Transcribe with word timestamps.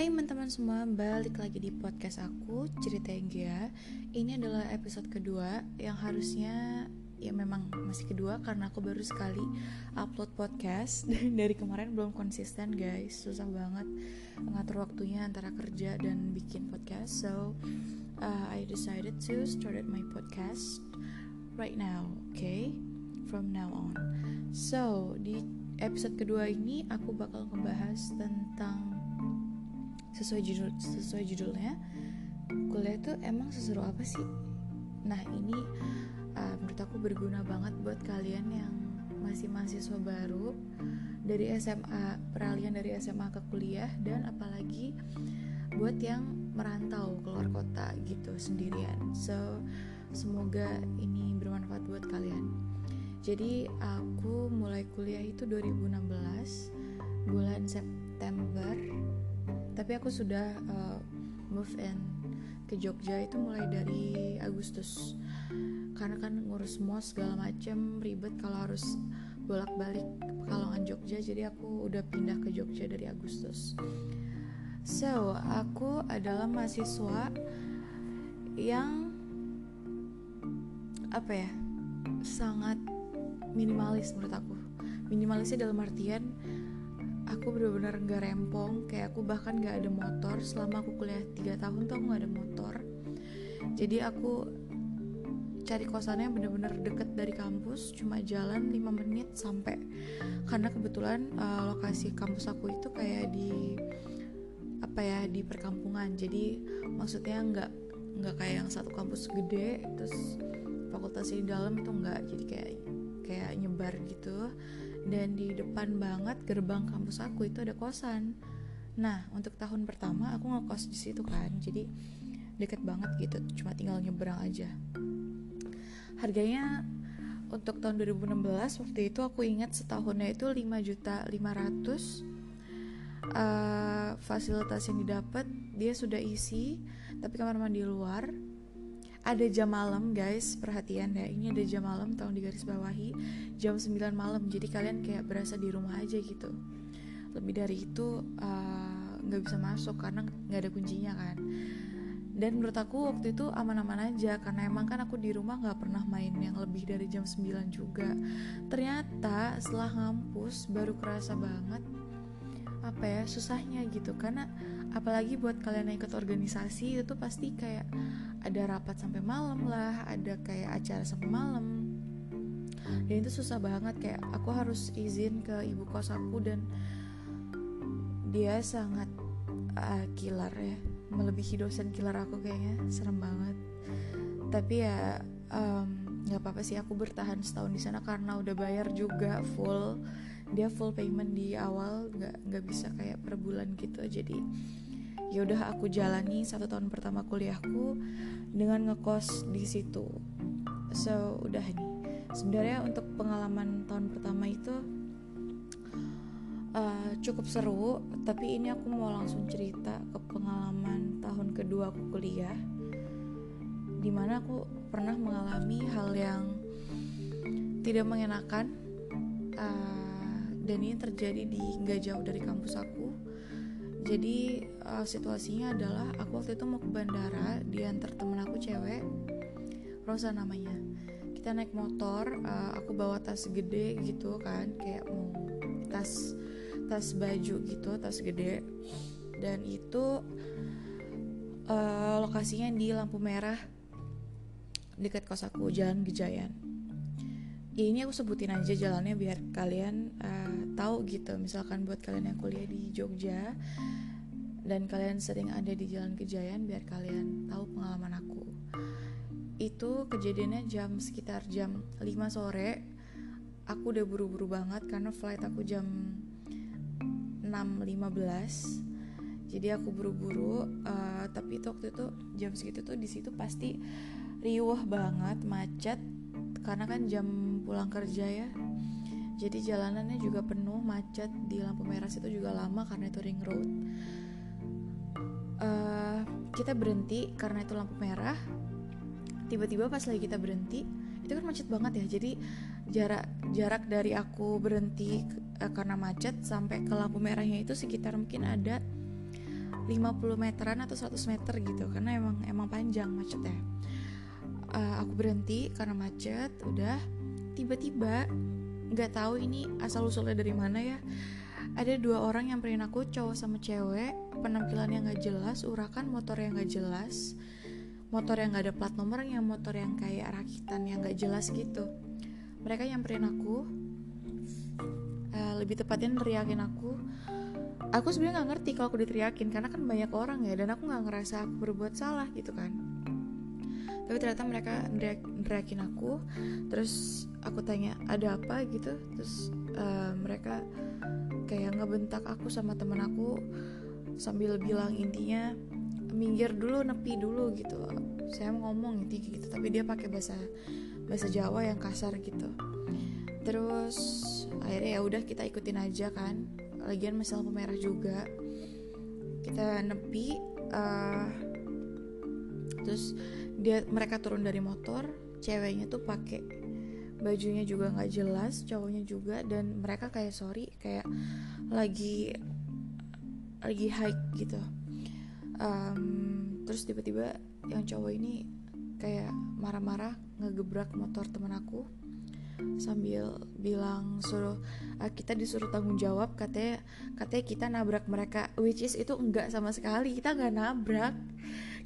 Hai 0.00 0.08
teman-teman 0.08 0.48
semua, 0.48 0.88
balik 0.88 1.36
lagi 1.36 1.60
di 1.60 1.68
podcast 1.68 2.24
aku, 2.24 2.64
Cerita 2.80 3.12
Gia 3.28 3.68
Ini 4.16 4.40
adalah 4.40 4.64
episode 4.72 5.12
kedua 5.12 5.60
yang 5.76 5.92
harusnya 5.92 6.88
ya 7.20 7.36
memang 7.36 7.68
masih 7.84 8.08
kedua 8.08 8.40
karena 8.40 8.72
aku 8.72 8.80
baru 8.80 9.04
sekali 9.04 9.44
upload 10.00 10.32
podcast. 10.40 11.04
Dari 11.44 11.52
kemarin 11.52 11.92
belum 11.92 12.16
konsisten 12.16 12.72
guys, 12.72 13.12
susah 13.12 13.44
banget 13.44 13.84
ngatur 14.40 14.88
waktunya 14.88 15.20
antara 15.20 15.52
kerja 15.52 16.00
dan 16.00 16.32
bikin 16.32 16.72
podcast. 16.72 17.20
So, 17.20 17.52
uh, 18.24 18.48
I 18.48 18.64
decided 18.64 19.20
to 19.28 19.44
start 19.44 19.84
my 19.84 20.00
podcast 20.16 20.80
right 21.60 21.76
now, 21.76 22.08
okay? 22.32 22.72
From 23.28 23.52
now 23.52 23.68
on. 23.68 24.00
So, 24.56 25.12
di 25.20 25.44
episode 25.76 26.16
kedua 26.16 26.48
ini 26.48 26.88
aku 26.88 27.12
bakal 27.12 27.52
ngebahas 27.52 28.16
tentang 28.16 28.99
sesuai 30.16 30.42
judul 30.42 30.68
sesuai 30.78 31.24
judulnya 31.24 31.74
kuliah 32.50 32.96
itu 32.98 33.12
emang 33.22 33.50
seseru 33.54 33.82
apa 33.82 34.02
sih? 34.02 34.26
Nah 35.06 35.20
ini 35.30 35.54
uh, 36.34 36.54
menurut 36.58 36.80
aku 36.80 36.96
berguna 36.98 37.40
banget 37.46 37.74
buat 37.82 38.00
kalian 38.02 38.46
yang 38.50 38.72
masih 39.20 39.46
mahasiswa 39.46 39.98
baru 40.00 40.56
dari 41.22 41.52
SMA 41.60 42.18
peralihan 42.34 42.74
dari 42.74 42.96
SMA 42.98 43.30
ke 43.30 43.40
kuliah 43.52 43.90
dan 44.02 44.26
apalagi 44.26 44.96
buat 45.78 45.94
yang 46.02 46.26
merantau 46.56 47.22
keluar 47.22 47.46
kota 47.52 47.94
gitu 48.02 48.34
sendirian. 48.34 49.14
So 49.14 49.62
semoga 50.10 50.82
ini 50.98 51.38
bermanfaat 51.38 51.86
buat 51.86 52.04
kalian. 52.10 52.50
Jadi 53.20 53.68
aku 53.78 54.48
mulai 54.48 54.88
kuliah 54.96 55.22
itu 55.22 55.44
2016 55.44 57.30
bulan 57.30 57.62
September 57.68 58.74
tapi 59.80 59.96
aku 59.96 60.12
sudah 60.12 60.60
uh, 60.68 61.00
move 61.48 61.72
in 61.80 61.96
ke 62.68 62.76
Jogja 62.76 63.24
itu 63.24 63.40
mulai 63.40 63.64
dari 63.64 64.36
Agustus. 64.36 65.16
Karena 65.96 66.20
kan 66.20 66.44
ngurus 66.44 66.76
mos 66.76 67.16
segala 67.16 67.48
macem 67.48 67.96
ribet 67.96 68.36
kalau 68.44 68.68
harus 68.68 68.84
bolak-balik 69.48 70.04
Pekalongan 70.44 70.84
Jogja 70.84 71.24
jadi 71.24 71.48
aku 71.48 71.88
udah 71.88 72.04
pindah 72.12 72.36
ke 72.44 72.52
Jogja 72.52 72.92
dari 72.92 73.08
Agustus. 73.08 73.72
So 74.84 75.32
aku 75.32 76.04
adalah 76.12 76.44
mahasiswa 76.44 77.32
yang 78.60 79.16
apa 81.08 81.32
ya 81.32 81.50
sangat 82.20 82.76
minimalis 83.56 84.12
menurut 84.12 84.44
aku. 84.44 84.54
Minimalisnya 85.08 85.64
dalam 85.64 85.80
artian 85.80 86.29
aku 87.30 87.54
bener-bener 87.54 87.94
nggak 88.02 88.20
rempong 88.26 88.90
kayak 88.90 89.14
aku 89.14 89.22
bahkan 89.22 89.62
nggak 89.62 89.86
ada 89.86 89.90
motor 89.90 90.36
selama 90.42 90.82
aku 90.82 90.98
kuliah 90.98 91.22
3 91.38 91.62
tahun 91.62 91.86
tuh 91.86 91.94
aku 91.94 92.04
nggak 92.10 92.20
ada 92.26 92.30
motor. 92.30 92.74
Jadi 93.78 93.96
aku 94.02 94.32
cari 95.62 95.86
kosannya 95.86 96.26
bener-bener 96.34 96.82
deket 96.82 97.14
dari 97.14 97.30
kampus 97.30 97.94
cuma 97.94 98.18
jalan 98.18 98.74
5 98.74 99.00
menit 99.06 99.28
sampai 99.38 99.78
karena 100.50 100.66
kebetulan 100.74 101.30
uh, 101.38 101.70
lokasi 101.76 102.10
kampus 102.10 102.50
aku 102.50 102.74
itu 102.74 102.90
kayak 102.90 103.30
di 103.30 103.78
apa 104.82 105.00
ya 105.00 105.20
di 105.30 105.46
perkampungan. 105.46 106.18
Jadi 106.18 106.58
maksudnya 106.90 107.38
nggak 107.38 107.70
nggak 108.20 108.34
kayak 108.42 108.54
yang 108.66 108.68
satu 108.68 108.90
kampus 108.90 109.30
gede 109.30 109.78
terus 109.94 110.42
fakultasnya 110.90 111.46
di 111.46 111.46
dalam 111.46 111.78
itu 111.78 111.90
nggak. 111.94 112.20
Jadi 112.26 112.44
kayak 112.50 112.70
kayak 113.22 113.50
nyebar 113.62 113.94
gitu 114.10 114.50
dan 115.10 115.34
di 115.34 115.50
depan 115.52 115.98
banget 115.98 116.38
gerbang 116.46 116.86
kampus 116.86 117.18
aku 117.18 117.50
itu 117.50 117.60
ada 117.66 117.74
kosan. 117.74 118.38
Nah 118.94 119.26
untuk 119.34 119.58
tahun 119.58 119.84
pertama 119.84 120.32
aku 120.38 120.46
ngekos 120.46 120.86
di 120.86 120.96
situ 120.96 121.26
kan. 121.26 121.50
Jadi 121.58 121.84
deket 122.56 122.80
banget 122.86 123.10
gitu 123.18 123.42
cuma 123.60 123.74
tinggal 123.74 123.98
nyebrang 123.98 124.38
aja. 124.38 124.70
Harganya 126.22 126.86
untuk 127.50 127.82
tahun 127.82 127.98
2016 127.98 128.46
waktu 128.86 129.00
itu 129.10 129.20
aku 129.26 129.42
ingat 129.42 129.74
setahunnya 129.74 130.30
itu 130.30 130.46
5 130.46 130.86
juta 130.86 131.26
500 131.26 132.22
uh, 133.34 134.14
fasilitas 134.22 134.86
yang 134.86 135.02
didapat 135.02 135.50
dia 135.74 135.90
sudah 135.90 136.22
isi 136.22 136.78
tapi 137.18 137.42
kamar 137.42 137.58
mandi 137.58 137.82
luar 137.82 138.30
ada 139.24 139.46
jam 139.52 139.68
malam 139.70 140.16
guys. 140.16 140.56
Perhatian 140.56 141.12
ya. 141.16 141.26
Ini 141.28 141.52
ada 141.52 141.64
jam 141.64 141.84
malam 141.84 142.16
tolong 142.16 142.36
digaris 142.36 142.64
bawahi 142.64 143.12
jam 143.60 143.76
9 143.76 143.96
malam. 144.16 144.48
Jadi 144.48 144.66
kalian 144.68 145.04
kayak 145.04 145.28
berasa 145.28 145.60
di 145.60 145.68
rumah 145.68 146.00
aja 146.00 146.16
gitu. 146.16 146.50
Lebih 147.36 147.52
dari 147.62 147.76
itu 147.86 148.24
eh, 148.40 149.16
nggak 149.22 149.40
uh, 149.40 149.44
bisa 149.44 149.58
masuk 149.60 150.00
karena 150.00 150.26
nggak 150.26 150.60
ada 150.66 150.70
kuncinya 150.72 151.12
kan. 151.14 151.36
Dan 152.30 152.56
menurut 152.56 152.72
aku 152.80 153.12
waktu 153.12 153.36
itu 153.36 153.52
aman-aman 153.52 154.16
aja. 154.16 154.40
Karena 154.40 154.64
emang 154.64 154.88
kan 154.88 155.04
aku 155.04 155.20
di 155.20 155.36
rumah 155.36 155.60
nggak 155.60 155.76
pernah 155.76 156.00
main 156.08 156.32
yang 156.40 156.56
lebih 156.56 156.88
dari 156.88 157.04
jam 157.06 157.28
9 157.28 157.68
juga. 157.68 158.16
Ternyata 158.72 159.60
setelah 159.60 159.92
ngampus 159.92 160.64
baru 160.72 160.96
kerasa 160.96 161.36
banget 161.36 161.84
apa 162.80 163.04
ya 163.04 163.22
susahnya 163.28 163.84
gitu. 163.92 164.16
Karena 164.16 164.48
apalagi 164.90 165.38
buat 165.38 165.62
kalian 165.62 165.90
yang 165.90 165.98
ikut 166.02 166.14
organisasi 166.14 167.02
itu 167.02 167.14
pasti 167.14 167.54
kayak 167.54 167.86
ada 168.42 168.60
rapat 168.66 168.96
sampai 168.98 169.22
malam 169.22 169.68
lah 169.68 170.02
ada 170.08 170.34
kayak 170.42 170.82
acara 170.82 171.04
sampai 171.06 171.28
malam. 171.30 171.66
Dan 173.06 173.22
itu 173.22 173.30
susah 173.30 173.62
banget 173.62 173.94
kayak 174.02 174.22
aku 174.34 174.50
harus 174.50 174.90
izin 174.98 175.42
ke 175.46 175.62
ibu 175.66 175.86
kos 175.86 176.10
aku 176.10 176.42
dan 176.42 176.66
dia 178.30 178.58
sangat 178.62 179.06
uh, 179.78 180.06
killer 180.18 180.50
ya. 180.54 180.78
Melebihi 181.10 181.62
dosen 181.62 181.90
killer 181.90 182.14
aku 182.14 182.38
kayaknya 182.42 182.78
serem 182.90 183.18
banget. 183.18 183.56
Tapi 184.50 184.74
ya 184.82 185.22
nggak 186.26 186.38
um, 186.38 186.42
apa-apa 186.42 186.62
sih 186.62 186.78
aku 186.78 186.94
bertahan 186.94 187.42
setahun 187.42 187.70
di 187.74 187.82
sana 187.82 188.02
karena 188.02 188.38
udah 188.38 188.54
bayar 188.54 188.90
juga 188.94 189.42
full 189.54 190.02
dia 190.50 190.66
full 190.66 190.90
payment 190.90 191.34
di 191.34 191.54
awal 191.54 192.10
nggak 192.10 192.36
nggak 192.46 192.64
bisa 192.66 192.90
kayak 192.98 193.22
per 193.22 193.38
bulan 193.38 193.74
gitu. 193.78 194.02
Jadi 194.06 194.38
ya 195.30 195.46
udah 195.46 195.70
aku 195.70 195.86
jalani 195.86 196.42
satu 196.42 196.66
tahun 196.66 196.90
pertama 196.90 197.22
kuliahku 197.22 197.98
dengan 198.50 198.90
ngekos 198.90 199.46
di 199.50 199.62
situ. 199.62 200.06
So 200.90 201.38
udah 201.46 201.62
nih. 201.62 201.90
Sebenarnya 202.30 202.86
untuk 202.86 203.02
pengalaman 203.18 203.90
tahun 203.90 204.14
pertama 204.14 204.46
itu 204.46 204.74
uh, 206.74 207.12
cukup 207.22 207.46
seru 207.46 208.02
tapi 208.22 208.58
ini 208.58 208.70
aku 208.70 208.86
mau 208.90 209.10
langsung 209.10 209.46
cerita 209.50 209.98
ke 209.98 210.18
pengalaman 210.30 211.18
tahun 211.18 211.54
kedua 211.54 211.90
aku 211.90 212.14
kuliah 212.14 212.54
di 214.00 214.08
mana 214.08 214.40
aku 214.40 214.64
pernah 214.88 215.12
mengalami 215.12 215.84
hal 215.92 216.10
yang 216.16 216.42
tidak 217.84 218.06
mengenakan 218.08 218.66
uh, 219.58 220.09
dan 220.70 220.86
ini 220.86 220.94
terjadi 220.94 221.42
di 221.50 221.82
nggak 221.82 221.98
jauh 221.98 222.22
dari 222.22 222.38
kampus 222.38 222.78
aku. 222.78 223.10
Jadi 224.06 224.62
uh, 224.86 225.02
situasinya 225.02 225.74
adalah 225.74 226.14
aku 226.14 226.38
waktu 226.38 226.54
itu 226.54 226.62
mau 226.62 226.78
ke 226.78 226.86
bandara 226.86 227.58
diantar 227.66 228.14
temen 228.14 228.38
aku 228.38 228.54
cewek 228.62 229.02
Rosa 230.06 230.30
namanya. 230.30 230.70
Kita 231.34 231.50
naik 231.58 231.74
motor 231.74 232.38
uh, 232.46 232.70
aku 232.78 232.94
bawa 232.94 233.18
tas 233.18 233.50
gede 233.50 233.98
gitu 233.98 234.38
kan 234.38 234.70
kayak 234.78 235.10
mau 235.10 235.34
tas 235.90 236.38
tas 236.86 237.18
baju 237.18 237.66
gitu 237.66 237.90
tas 237.98 238.22
gede. 238.22 238.62
Dan 239.42 239.66
itu 239.66 240.22
uh, 241.66 242.16
lokasinya 242.22 242.70
di 242.70 242.94
lampu 242.94 243.18
merah 243.18 243.58
dekat 244.94 245.26
kos 245.26 245.42
aku 245.42 245.74
jalan 245.74 246.06
Gejayan 246.06 246.69
ya 247.80 247.86
ini 247.88 248.04
aku 248.04 248.12
sebutin 248.12 248.52
aja 248.52 248.76
jalannya 248.76 249.16
biar 249.16 249.40
kalian 249.56 250.12
uh, 250.20 250.76
tahu 250.76 251.08
gitu. 251.08 251.40
Misalkan 251.40 251.88
buat 251.88 252.04
kalian 252.04 252.28
yang 252.28 252.36
kuliah 252.36 252.68
di 252.68 252.92
Jogja 252.92 253.56
dan 254.60 254.84
kalian 254.84 255.16
sering 255.16 255.48
ada 255.48 255.72
di 255.72 255.88
Jalan 255.88 256.12
Kejayan 256.12 256.68
biar 256.68 256.84
kalian 256.84 257.48
tahu 257.48 257.64
pengalaman 257.72 258.20
aku. 258.20 258.44
Itu 259.56 260.04
kejadiannya 260.12 260.68
jam 260.68 261.00
sekitar 261.00 261.48
jam 261.48 261.80
5 261.96 262.04
sore. 262.28 262.84
Aku 263.64 263.96
udah 263.96 264.04
buru-buru 264.04 264.44
banget 264.44 264.84
karena 264.84 265.08
flight 265.08 265.40
aku 265.40 265.64
jam 265.64 265.86
6.15 267.40 268.90
jadi 269.50 269.74
aku 269.74 269.90
buru-buru 269.90 270.62
uh, 270.86 271.26
tapi 271.34 271.58
itu 271.58 271.66
waktu 271.66 271.90
itu 271.90 272.06
jam 272.38 272.54
segitu 272.54 272.86
tuh 272.86 272.94
di 272.94 273.10
situ 273.10 273.34
pasti 273.34 273.74
riuh 274.40 274.86
banget 274.86 275.42
macet 275.42 275.98
karena 276.70 276.86
kan 276.86 277.10
jam 277.10 277.26
pulang 277.66 277.90
kerja 277.90 278.30
ya. 278.30 278.48
Jadi 279.42 279.58
jalanannya 279.58 280.22
juga 280.22 280.38
penuh 280.46 280.78
macet. 280.78 281.26
Di 281.50 281.58
lampu 281.58 281.82
merah 281.82 282.06
situ 282.06 282.30
juga 282.30 282.54
lama 282.54 282.86
karena 282.86 283.10
itu 283.10 283.18
ring 283.18 283.42
road. 283.42 283.68
Uh, 285.58 286.22
kita 286.54 286.78
berhenti 286.78 287.34
karena 287.34 287.66
itu 287.66 287.74
lampu 287.74 287.98
merah. 287.98 288.38
Tiba-tiba 289.50 289.90
pas 289.90 290.06
lagi 290.06 290.22
kita 290.22 290.38
berhenti 290.38 290.86
itu 291.26 291.32
kan 291.34 291.42
macet 291.42 291.66
banget 291.66 291.92
ya. 291.98 292.04
Jadi 292.06 292.38
jarak 292.86 293.26
jarak 293.50 293.90
dari 293.90 294.14
aku 294.14 294.62
berhenti 294.62 295.26
uh, 295.58 295.74
karena 295.74 295.98
macet 295.98 296.46
sampai 296.46 296.86
ke 296.86 296.94
lampu 296.94 297.18
merahnya 297.18 297.58
itu 297.58 297.74
sekitar 297.74 298.14
mungkin 298.14 298.46
ada 298.46 298.78
5 298.78 299.90
50 299.90 300.38
meteran 300.38 300.86
atau 300.86 300.94
100 300.94 301.18
meter 301.34 301.54
gitu. 301.66 301.90
Karena 301.90 302.14
emang 302.14 302.46
emang 302.46 302.70
panjang 302.70 303.10
macetnya 303.10 303.58
uh, 304.74 305.02
aku 305.02 305.12
berhenti 305.14 305.70
karena 305.74 305.94
macet 305.94 306.50
udah. 306.62 306.98
Tiba-tiba 307.54 308.26
nggak 308.90 309.14
tahu 309.14 309.38
ini 309.38 309.66
asal 309.82 310.06
usulnya 310.06 310.34
dari 310.34 310.54
mana 310.54 310.78
ya. 310.78 310.98
Ada 311.78 312.00
dua 312.00 312.26
orang 312.26 312.50
yang 312.50 312.60
aku 312.82 313.06
cowok 313.10 313.36
sama 313.36 313.60
cewek. 313.62 314.14
Penampilannya 314.40 315.06
nggak 315.06 315.20
jelas 315.22 315.62
urakan 315.62 316.10
motor 316.10 316.38
yang 316.40 316.56
nggak 316.56 316.70
jelas. 316.70 317.38
Motor 318.10 318.42
yang 318.42 318.50
nggak 318.56 318.64
ada 318.70 318.74
plat 318.74 318.94
nomornya 318.98 319.38
motor 319.38 319.78
yang 319.78 319.94
kayak 319.94 320.34
rakitan 320.34 320.82
yang 320.88 320.98
nggak 320.98 321.14
jelas 321.14 321.52
gitu. 321.54 321.86
Mereka 322.66 322.90
nyamperin 322.90 323.26
aku. 323.28 323.56
Uh, 325.30 325.54
lebih 325.62 325.78
tepatnya 325.78 326.18
neriakin 326.18 326.58
aku. 326.58 326.98
Aku 327.94 328.10
sebenarnya 328.10 328.42
nggak 328.42 328.50
ngerti 328.54 328.70
kalau 328.74 328.90
aku 328.90 328.98
diteriakin 329.02 329.48
karena 329.50 329.70
kan 329.70 329.82
banyak 329.82 330.10
orang 330.10 330.42
ya 330.46 330.58
dan 330.58 330.74
aku 330.74 330.90
nggak 330.90 331.02
ngerasa 331.06 331.46
aku 331.46 331.54
berbuat 331.58 331.94
salah 331.98 332.26
gitu 332.34 332.54
kan 332.54 332.89
tapi 334.10 334.18
ternyata 334.18 334.42
mereka 334.42 334.74
neriakin 334.90 335.86
aku. 335.86 336.18
Terus 336.66 337.24
aku 337.46 337.62
tanya 337.62 337.94
ada 338.10 338.34
apa? 338.34 338.66
gitu. 338.66 338.98
Terus 339.14 339.54
uh, 339.78 340.18
mereka 340.18 340.66
kayak 341.46 341.78
ngebentak 341.78 342.26
aku 342.26 342.50
sama 342.50 342.74
temen 342.74 342.98
aku 342.98 343.38
sambil 344.18 344.58
bilang 344.58 344.98
intinya 344.98 345.54
minggir 346.10 346.50
dulu 346.50 346.82
nepi 346.82 347.22
dulu 347.22 347.54
gitu. 347.54 347.86
Saya 348.34 348.50
ngomong 348.50 349.06
inti 349.06 349.22
gitu 349.30 349.46
tapi 349.46 349.70
dia 349.70 349.86
pakai 349.86 350.10
bahasa 350.10 350.34
bahasa 351.06 351.30
Jawa 351.30 351.70
yang 351.70 351.78
kasar 351.78 352.18
gitu. 352.18 352.50
Terus 353.46 353.94
akhirnya 354.58 354.98
ya 354.98 355.00
udah 355.06 355.22
kita 355.22 355.46
ikutin 355.46 355.86
aja 355.86 356.10
kan. 356.10 356.50
Lagian 356.82 357.14
masih 357.14 357.38
lampu 357.38 357.54
merah 357.54 357.78
juga. 357.78 358.26
Kita 359.46 359.86
nepi 359.86 360.34
uh, 360.74 361.30
terus 362.82 363.14
dia 363.60 363.84
mereka 363.84 364.16
turun 364.16 364.40
dari 364.40 364.58
motor 364.58 365.04
ceweknya 365.44 365.86
tuh 365.86 366.00
pakai 366.00 366.40
bajunya 367.20 367.68
juga 367.68 367.92
nggak 367.92 368.10
jelas 368.10 368.64
cowoknya 368.64 369.04
juga 369.04 369.44
dan 369.44 369.84
mereka 369.84 370.08
kayak 370.08 370.32
sorry 370.32 370.72
kayak 370.80 371.04
lagi 371.68 372.32
lagi 373.60 373.92
hike 373.92 374.24
gitu. 374.40 374.60
Um, 375.60 376.64
terus 376.64 376.88
tiba-tiba 376.88 377.36
yang 377.68 377.84
cowok 377.84 378.10
ini 378.16 378.48
kayak 378.96 379.28
marah-marah 379.60 380.16
ngegebrak 380.40 380.96
motor 380.96 381.28
temen 381.28 381.52
aku 381.52 381.84
sambil 382.76 383.40
bilang 383.56 384.20
suruh 384.20 384.60
uh, 385.00 385.10
kita 385.12 385.32
disuruh 385.36 385.72
tanggung 385.72 385.96
jawab 385.96 386.36
katanya 386.36 386.80
katanya 387.16 387.44
kita 387.44 387.66
nabrak 387.72 388.04
mereka 388.08 388.52
which 388.60 388.84
is 388.84 388.96
itu 388.96 389.16
enggak 389.16 389.48
sama 389.48 389.72
sekali 389.72 390.16
kita 390.16 390.36
nggak 390.36 390.52
nabrak 390.52 391.16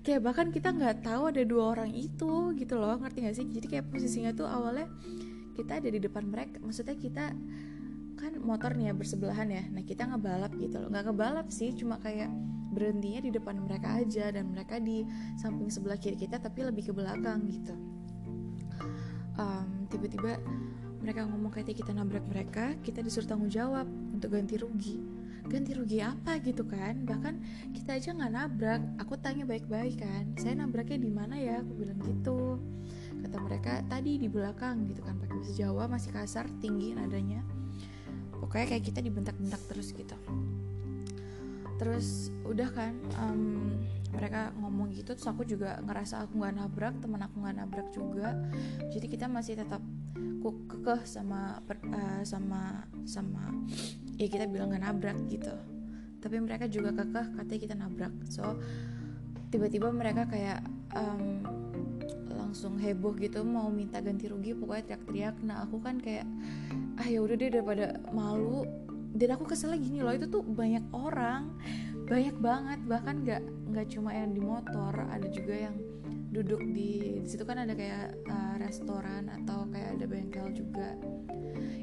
kayak 0.05 0.21
bahkan 0.21 0.53
kita 0.53 0.69
nggak 0.71 1.01
tahu 1.01 1.33
ada 1.33 1.43
dua 1.49 1.73
orang 1.73 1.91
itu 1.97 2.53
gitu 2.61 2.77
loh 2.77 3.01
ngerti 3.01 3.19
gak 3.25 3.37
sih? 3.41 3.47
Jadi 3.49 3.67
kayak 3.67 3.89
posisinya 3.89 4.37
tuh 4.37 4.45
awalnya 4.45 4.87
kita 5.57 5.81
ada 5.81 5.89
di 5.89 5.99
depan 5.99 6.29
mereka 6.29 6.61
maksudnya 6.61 6.93
kita 6.93 7.33
kan 8.15 8.33
motor 8.39 8.77
nih 8.77 8.91
ya 8.91 8.95
bersebelahan 8.95 9.49
ya 9.51 9.65
nah 9.73 9.83
kita 9.83 10.05
ngebalap 10.05 10.53
gitu 10.61 10.77
loh. 10.77 10.89
Nggak 10.93 11.05
ngebalap 11.11 11.49
sih 11.49 11.73
cuma 11.73 11.97
kayak 12.05 12.29
berhentinya 12.75 13.25
di 13.25 13.31
depan 13.33 13.57
mereka 13.65 13.97
aja 13.97 14.29
dan 14.29 14.53
mereka 14.53 14.77
di 14.77 15.09
samping 15.41 15.73
sebelah 15.73 15.97
kiri 15.97 16.21
kita 16.21 16.37
tapi 16.37 16.69
lebih 16.69 16.91
ke 16.91 16.93
belakang 16.93 17.49
gitu. 17.49 17.75
Um, 19.35 19.89
tiba-tiba 19.91 20.39
mereka 21.01 21.27
ngomong 21.27 21.51
kayak 21.53 21.75
kita 21.75 21.93
nabrak 21.97 22.23
mereka 22.29 22.77
kita 22.85 23.01
disuruh 23.01 23.29
tanggung 23.29 23.51
jawab 23.51 23.89
untuk 24.13 24.33
ganti 24.33 24.57
rugi 24.57 25.14
ganti 25.45 25.77
rugi 25.77 26.01
apa 26.01 26.41
gitu 26.41 26.65
kan? 26.65 27.05
Bahkan 27.05 27.35
kita 27.77 28.01
aja 28.01 28.11
nggak 28.17 28.33
nabrak. 28.33 28.83
Aku 29.01 29.15
tanya 29.21 29.45
baik-baik 29.45 30.01
kan 30.01 30.25
saya 30.41 30.57
nabraknya 30.59 30.99
di 31.01 31.11
mana 31.13 31.37
ya? 31.37 31.61
Aku 31.61 31.73
bilang 31.77 31.99
gitu. 32.01 32.59
Kata 33.25 33.37
mereka 33.41 33.73
tadi 33.89 34.21
di 34.21 34.29
belakang 34.29 34.89
gitu 34.89 35.01
kan 35.01 35.17
pakai 35.17 35.35
bahasa 35.41 35.53
Jawa 35.57 35.85
masih 35.89 36.11
kasar 36.13 36.47
tinggi 36.61 36.93
nadanya. 36.97 37.41
Pokoknya 38.37 38.77
kayak 38.77 38.85
kita 38.85 39.01
dibentak-bentak 39.01 39.63
terus 39.69 39.93
gitu. 39.97 40.17
Terus 41.75 42.31
udah 42.47 42.69
kan 42.71 42.95
um, 43.19 43.83
mereka 44.15 44.55
ngomong 44.63 44.95
gitu 44.95 45.11
terus 45.17 45.27
aku 45.27 45.43
juga 45.43 45.83
ngerasa 45.83 46.23
aku 46.23 46.39
nggak 46.39 46.55
nabrak 46.55 46.95
teman 47.03 47.23
aku 47.25 47.37
nggak 47.43 47.57
nabrak 47.57 47.89
juga. 47.91 48.37
Jadi 48.93 49.07
kita 49.11 49.27
masih 49.27 49.59
tetap 49.59 49.83
kekeh 50.45 51.09
sama 51.09 51.57
uh, 51.65 52.21
sama 52.21 52.85
sama 53.09 53.49
ya 54.19 54.27
kita 54.31 54.47
bilang 54.47 54.71
nggak 54.71 54.85
nabrak 54.85 55.19
gitu. 55.31 55.55
Tapi 56.23 56.37
mereka 56.41 56.65
juga 56.71 56.95
kekeh 56.97 57.27
katanya 57.37 57.61
kita 57.61 57.75
nabrak. 57.77 58.15
So 58.31 58.57
tiba-tiba 59.53 59.93
mereka 59.95 60.27
kayak 60.27 60.65
um, 60.97 61.45
langsung 62.35 62.79
heboh 62.79 63.15
gitu 63.19 63.43
mau 63.43 63.71
minta 63.71 63.99
ganti 63.99 64.31
rugi 64.31 64.55
pokoknya 64.55 64.95
teriak-teriak. 64.95 65.37
Nah 65.43 65.67
aku 65.67 65.83
kan 65.83 65.99
kayak 66.01 66.27
ah 66.99 67.07
ya 67.07 67.21
udah 67.23 67.35
deh 67.37 67.51
daripada 67.51 67.99
malu. 68.15 68.67
Dan 69.15 69.39
aku 69.39 69.47
kesel 69.47 69.79
gini 69.79 70.03
loh 70.03 70.11
itu 70.11 70.27
tuh 70.27 70.43
banyak 70.43 70.83
orang 70.91 71.55
banyak 72.11 72.35
banget. 72.43 72.81
Bahkan 72.83 73.15
nggak 73.23 73.43
nggak 73.71 73.87
cuma 73.95 74.11
yang 74.11 74.35
di 74.35 74.43
motor 74.43 74.91
ada 74.91 75.29
juga 75.31 75.55
yang 75.71 75.77
duduk 76.35 76.67
di 76.75 77.23
situ 77.23 77.47
kan 77.47 77.63
ada 77.63 77.79
kayak 77.79 78.27
uh, 78.27 78.59
restoran 78.59 79.31
atau 79.31 79.71
kayak 79.71 79.95
ada 79.95 80.05
bengkel 80.11 80.51
juga. 80.51 80.99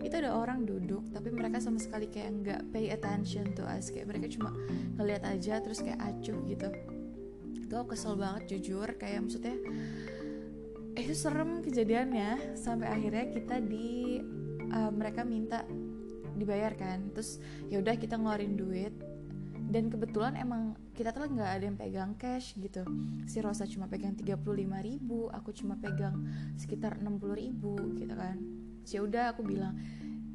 Itu 0.04 0.20
ada 0.20 0.36
orang 0.36 0.68
duduk 0.68 1.08
tapi 1.16 1.32
mereka 1.32 1.64
sama 1.64 1.80
sekali 1.80 2.12
kayak 2.12 2.30
nggak 2.44 2.62
pay 2.76 2.92
attention 2.92 3.56
to 3.56 3.64
us. 3.64 3.88
Kayak 3.88 4.12
mereka 4.12 4.28
cuma 4.36 4.52
ngeliat 5.00 5.24
aja 5.24 5.64
terus 5.64 5.80
kayak 5.80 6.04
acuh 6.04 6.36
gitu. 6.52 6.68
Itu 7.64 7.74
aku 7.80 7.96
kesel 7.96 8.20
banget 8.20 8.60
jujur. 8.60 8.92
Kayak 9.00 9.24
maksudnya 9.24 9.56
eh, 11.00 11.04
itu 11.08 11.16
serem 11.16 11.64
kejadiannya. 11.64 12.60
Sampai 12.60 12.92
akhirnya 12.92 13.32
kita 13.32 13.64
di 13.64 14.20
uh, 14.68 14.92
mereka 14.92 15.24
minta 15.24 15.64
dibayar 16.36 16.76
kan. 16.76 17.08
Terus 17.16 17.40
ya 17.72 17.80
udah 17.80 17.96
kita 17.96 18.20
ngeluarin 18.20 18.60
duit 18.60 18.92
dan 19.72 19.88
kebetulan 19.88 20.36
emang 20.36 20.76
kita 20.92 21.16
tuh 21.16 21.32
nggak 21.32 21.52
ada 21.56 21.64
yang 21.64 21.78
pegang 21.80 22.14
cash 22.20 22.60
gitu. 22.60 22.84
Si 23.24 23.40
Rosa 23.40 23.64
cuma 23.64 23.88
pegang 23.88 24.12
35 24.20 24.44
ribu 24.84 25.32
aku 25.32 25.56
cuma 25.56 25.80
pegang 25.80 26.28
sekitar 26.60 27.00
60 27.00 27.08
ribu 27.40 27.80
gitu 27.96 28.12
kan. 28.12 28.36
Ya 28.84 29.00
udah 29.00 29.32
aku 29.32 29.48
bilang 29.48 29.80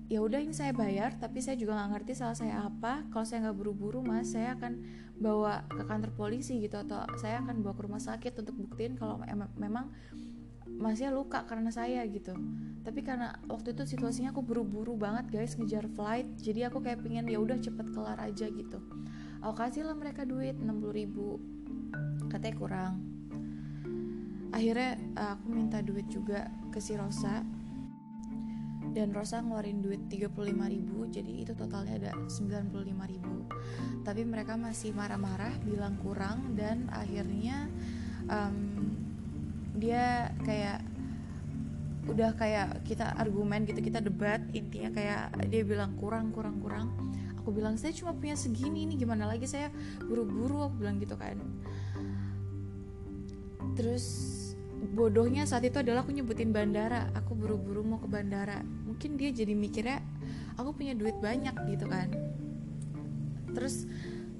ya 0.08 0.22
udah 0.24 0.38
ini 0.40 0.54
saya 0.56 0.70
bayar 0.72 1.18
tapi 1.20 1.44
saya 1.44 1.60
juga 1.60 1.76
nggak 1.76 1.90
ngerti 1.92 2.12
salah 2.16 2.32
saya 2.32 2.64
apa. 2.64 3.04
Kalau 3.12 3.28
saya 3.28 3.44
nggak 3.44 3.56
buru-buru 3.60 4.00
mas 4.00 4.32
saya 4.32 4.56
akan 4.56 4.80
bawa 5.20 5.68
ke 5.68 5.84
kantor 5.84 6.16
polisi 6.16 6.56
gitu 6.64 6.80
atau 6.80 7.04
saya 7.20 7.44
akan 7.44 7.60
bawa 7.60 7.76
ke 7.76 7.82
rumah 7.84 8.00
sakit 8.00 8.32
untuk 8.40 8.56
buktiin 8.56 8.96
kalau 8.96 9.20
em 9.28 9.44
memang 9.60 9.92
masnya 10.80 11.12
luka 11.12 11.44
karena 11.44 11.68
saya 11.68 12.00
gitu. 12.08 12.32
Tapi 12.80 13.04
karena 13.04 13.36
waktu 13.52 13.76
itu 13.76 13.84
situasinya 13.84 14.32
aku 14.32 14.40
buru-buru 14.40 14.96
banget 14.96 15.28
guys 15.28 15.60
ngejar 15.60 15.84
flight 15.92 16.40
jadi 16.40 16.72
aku 16.72 16.80
kayak 16.80 17.04
pengen 17.04 17.28
ya 17.28 17.36
udah 17.36 17.60
cepet 17.60 17.92
kelar 17.92 18.16
aja 18.16 18.48
gitu 18.48 18.80
aku 19.46 19.62
kasih 19.62 19.86
lah 19.86 19.94
mereka 19.94 20.26
duit 20.26 20.58
60 20.58 20.90
ribu. 20.90 21.38
Katanya 22.26 22.54
kurang. 22.58 22.94
Akhirnya 24.50 24.98
eh, 24.98 25.30
aku 25.38 25.46
minta 25.54 25.78
duit 25.86 26.10
juga 26.10 26.50
ke 26.74 26.82
si 26.82 26.98
Rosa. 26.98 27.46
Dan 28.90 29.14
Rosa 29.14 29.44
ngeluarin 29.44 29.84
duit 29.84 30.08
35 30.10 30.34
ribu 30.50 31.04
jadi 31.12 31.46
itu 31.46 31.52
totalnya 31.54 31.94
ada 31.94 32.10
95 32.26 32.74
ribu. 33.06 33.46
Tapi 34.02 34.26
mereka 34.26 34.58
masih 34.58 34.90
marah-marah 34.96 35.54
bilang 35.62 35.94
kurang 36.02 36.58
dan 36.58 36.90
akhirnya 36.90 37.70
um, 38.26 38.90
dia 39.76 40.32
kayak 40.42 40.80
udah 42.06 42.32
kayak 42.38 42.86
kita 42.86 43.18
argumen 43.18 43.66
gitu 43.66 43.82
kita 43.82 43.98
debat 43.98 44.38
intinya 44.54 44.94
kayak 44.94 45.34
dia 45.50 45.66
bilang 45.66 45.98
kurang 45.98 46.30
kurang 46.30 46.62
kurang 46.62 46.94
aku 47.46 47.54
bilang 47.62 47.78
saya 47.78 47.94
cuma 47.94 48.10
punya 48.10 48.34
segini 48.34 48.90
ini 48.90 48.98
gimana 48.98 49.30
lagi? 49.30 49.46
Saya 49.46 49.70
buru-buru 50.02 50.66
aku 50.66 50.82
bilang 50.82 50.98
gitu 50.98 51.14
kan. 51.14 51.38
Terus 53.78 54.34
bodohnya 54.98 55.46
saat 55.46 55.62
itu 55.62 55.78
adalah 55.78 56.02
aku 56.02 56.10
nyebutin 56.10 56.50
bandara. 56.50 57.06
Aku 57.14 57.38
buru-buru 57.38 57.86
mau 57.86 58.02
ke 58.02 58.10
bandara. 58.10 58.66
Mungkin 58.66 59.14
dia 59.14 59.30
jadi 59.30 59.54
mikirnya 59.54 60.02
aku 60.58 60.74
punya 60.74 60.98
duit 60.98 61.14
banyak 61.22 61.54
gitu 61.70 61.86
kan. 61.86 62.10
Terus 63.54 63.86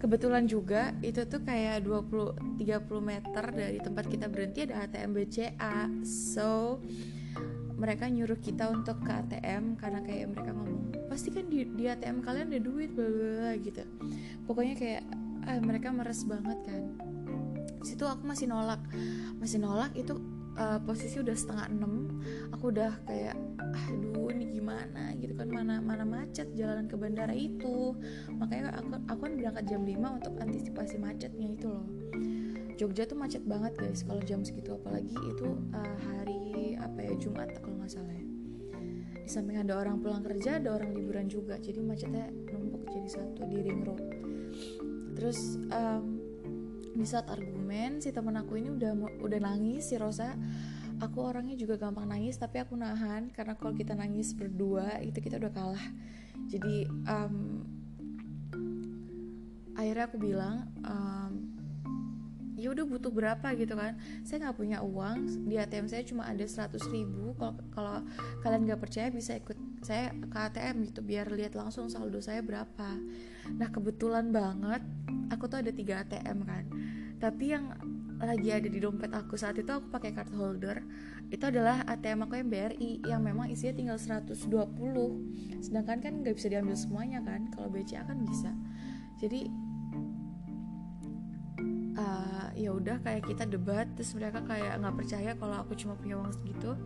kebetulan 0.02 0.50
juga 0.50 0.90
itu 0.98 1.22
tuh 1.30 1.46
kayak 1.46 1.86
20 1.86 2.58
30 2.58 2.66
meter 3.06 3.44
dari 3.54 3.78
tempat 3.78 4.10
kita 4.10 4.26
berhenti 4.26 4.66
ada 4.66 4.82
ATM 4.82 5.14
BCA 5.14 5.88
so 6.02 6.82
mereka 7.78 8.10
nyuruh 8.10 8.40
kita 8.42 8.66
untuk 8.72 8.98
ke 9.04 9.12
ATM 9.14 9.78
karena 9.78 10.00
kayak 10.04 10.32
mereka 10.32 10.50
ngomong 10.52 10.85
pasti 11.16 11.32
kan 11.32 11.49
di, 11.49 11.64
di 11.64 11.88
ATM 11.88 12.20
kalian 12.20 12.52
ada 12.52 12.61
duit 12.61 12.92
bla 12.92 13.08
bla 13.08 13.56
gitu. 13.56 13.80
Pokoknya 14.44 14.76
kayak 14.76 15.02
ah, 15.49 15.56
mereka 15.64 15.88
meres 15.88 16.28
banget 16.28 16.61
kan. 16.68 16.92
Situ 17.80 18.04
aku 18.04 18.28
masih 18.28 18.52
nolak. 18.52 18.85
Masih 19.40 19.64
nolak 19.64 19.96
itu 19.96 20.12
uh, 20.61 20.76
posisi 20.85 21.16
udah 21.16 21.32
setengah 21.32 21.73
enam. 21.73 22.20
Aku 22.52 22.68
udah 22.68 23.00
kayak 23.08 23.32
aduh 23.88 24.28
ini 24.28 24.61
gimana? 24.61 25.16
Gitu 25.16 25.32
kan 25.32 25.49
mana 25.49 25.80
mana 25.80 26.04
macet 26.04 26.52
jalan 26.52 26.85
ke 26.85 27.00
bandara 27.00 27.32
itu. 27.32 27.96
Makanya 28.37 28.76
aku 28.76 29.00
aku 29.08 29.20
kan 29.25 29.32
berangkat 29.40 29.64
jam 29.73 29.88
5 29.88 30.20
untuk 30.20 30.37
antisipasi 30.37 31.00
macetnya 31.00 31.49
itu 31.49 31.64
loh. 31.64 31.88
Jogja 32.76 33.08
tuh 33.08 33.16
macet 33.16 33.40
banget 33.49 33.73
guys 33.80 34.04
kalau 34.04 34.20
jam 34.20 34.44
segitu. 34.44 34.76
Apalagi 34.76 35.16
itu 35.16 35.49
uh, 35.73 35.96
hari 36.12 36.76
apa 36.76 37.08
ya 37.08 37.16
Jumat 37.16 37.56
kalau 37.64 37.80
nggak 37.80 37.88
salah 37.88 38.12
ya 38.12 38.25
di 39.26 39.35
samping 39.35 39.59
ada 39.59 39.75
orang 39.75 39.99
pulang 39.99 40.23
kerja 40.23 40.62
ada 40.62 40.78
orang 40.78 40.95
liburan 40.95 41.26
juga. 41.26 41.59
Jadi 41.59 41.83
macetnya 41.83 42.30
numpuk 42.30 42.87
jadi 42.95 43.09
satu 43.11 43.42
di 43.50 43.59
ring 43.59 43.83
road. 43.83 44.02
Terus 45.18 45.59
um, 45.75 46.23
di 46.95 47.02
saat 47.02 47.26
argumen 47.26 47.99
si 47.99 48.14
temen 48.14 48.38
aku 48.38 48.54
ini 48.54 48.71
udah 48.71 48.95
udah 49.18 49.40
nangis 49.42 49.90
si 49.90 49.99
Rosa. 49.99 50.30
Aku 51.02 51.26
orangnya 51.26 51.59
juga 51.59 51.75
gampang 51.75 52.06
nangis 52.06 52.38
tapi 52.38 52.62
aku 52.62 52.78
nahan. 52.78 53.35
Karena 53.35 53.59
kalau 53.59 53.75
kita 53.75 53.99
nangis 53.99 54.30
berdua 54.30 55.02
itu 55.02 55.18
kita 55.18 55.42
udah 55.42 55.50
kalah. 55.50 55.87
Jadi 56.47 56.87
um, 56.87 57.66
akhirnya 59.75 60.04
aku 60.06 60.16
bilang 60.23 60.71
um, 60.87 61.55
ya 62.66 62.75
udah 62.75 62.82
butuh 62.82 63.14
berapa? 63.14 63.46
gitu 63.54 63.78
kan. 63.78 63.94
Saya 64.26 64.50
nggak 64.50 64.58
punya 64.58 64.82
uang 64.82 65.46
di 65.46 65.54
ATM 65.54 65.87
saya 65.87 66.02
cuma 66.02 66.26
ada 66.26 66.42
100 66.42 66.75
ribu 66.90 67.38
kalau 67.38 67.54
kalau 67.70 68.02
kalian 68.42 68.66
nggak 68.66 68.82
percaya 68.82 69.06
bisa 69.14 69.38
ikut 69.38 69.54
saya 69.87 70.11
ke 70.11 70.38
ATM 70.50 70.90
gitu 70.90 71.06
biar 71.06 71.30
lihat 71.30 71.54
langsung 71.54 71.87
saldo 71.87 72.18
saya 72.18 72.42
berapa. 72.42 72.99
Nah 73.54 73.68
kebetulan 73.70 74.35
banget 74.35 74.82
aku 75.30 75.46
tuh 75.46 75.62
ada 75.62 75.70
tiga 75.70 76.02
ATM 76.02 76.42
kan. 76.42 76.64
Tapi 77.23 77.44
yang 77.54 77.70
lagi 78.16 78.49
ada 78.49 78.66
di 78.66 78.80
dompet 78.80 79.12
aku 79.12 79.37
saat 79.37 79.61
itu 79.61 79.70
aku 79.70 79.87
pakai 79.94 80.11
card 80.11 80.32
holder. 80.35 80.82
Itu 81.30 81.46
adalah 81.46 81.87
ATM 81.87 82.26
aku 82.26 82.35
yang 82.42 82.49
BRI 82.50 82.90
yang 83.06 83.23
memang 83.23 83.46
isinya 83.46 83.78
tinggal 83.78 83.99
120 84.02 84.50
sedangkan 85.62 85.99
kan 86.02 86.12
nggak 86.23 86.35
bisa 86.35 86.50
diambil 86.50 86.75
semuanya 86.75 87.23
kan 87.23 87.46
kalau 87.54 87.70
BCA 87.70 88.02
kan 88.02 88.18
bisa. 88.26 88.50
Jadi 89.16 89.49
uh, 91.96 92.48
ya 92.52 92.70
udah 92.72 93.00
kayak 93.00 93.26
kita 93.26 93.48
debat 93.48 93.88
terus 93.96 94.12
mereka 94.12 94.44
kayak 94.44 94.78
nggak 94.78 94.96
percaya 94.96 95.30
kalau 95.34 95.56
aku 95.56 95.72
cuma 95.74 95.96
punya 95.96 96.20
uang 96.20 96.32
segitu. 96.36 96.76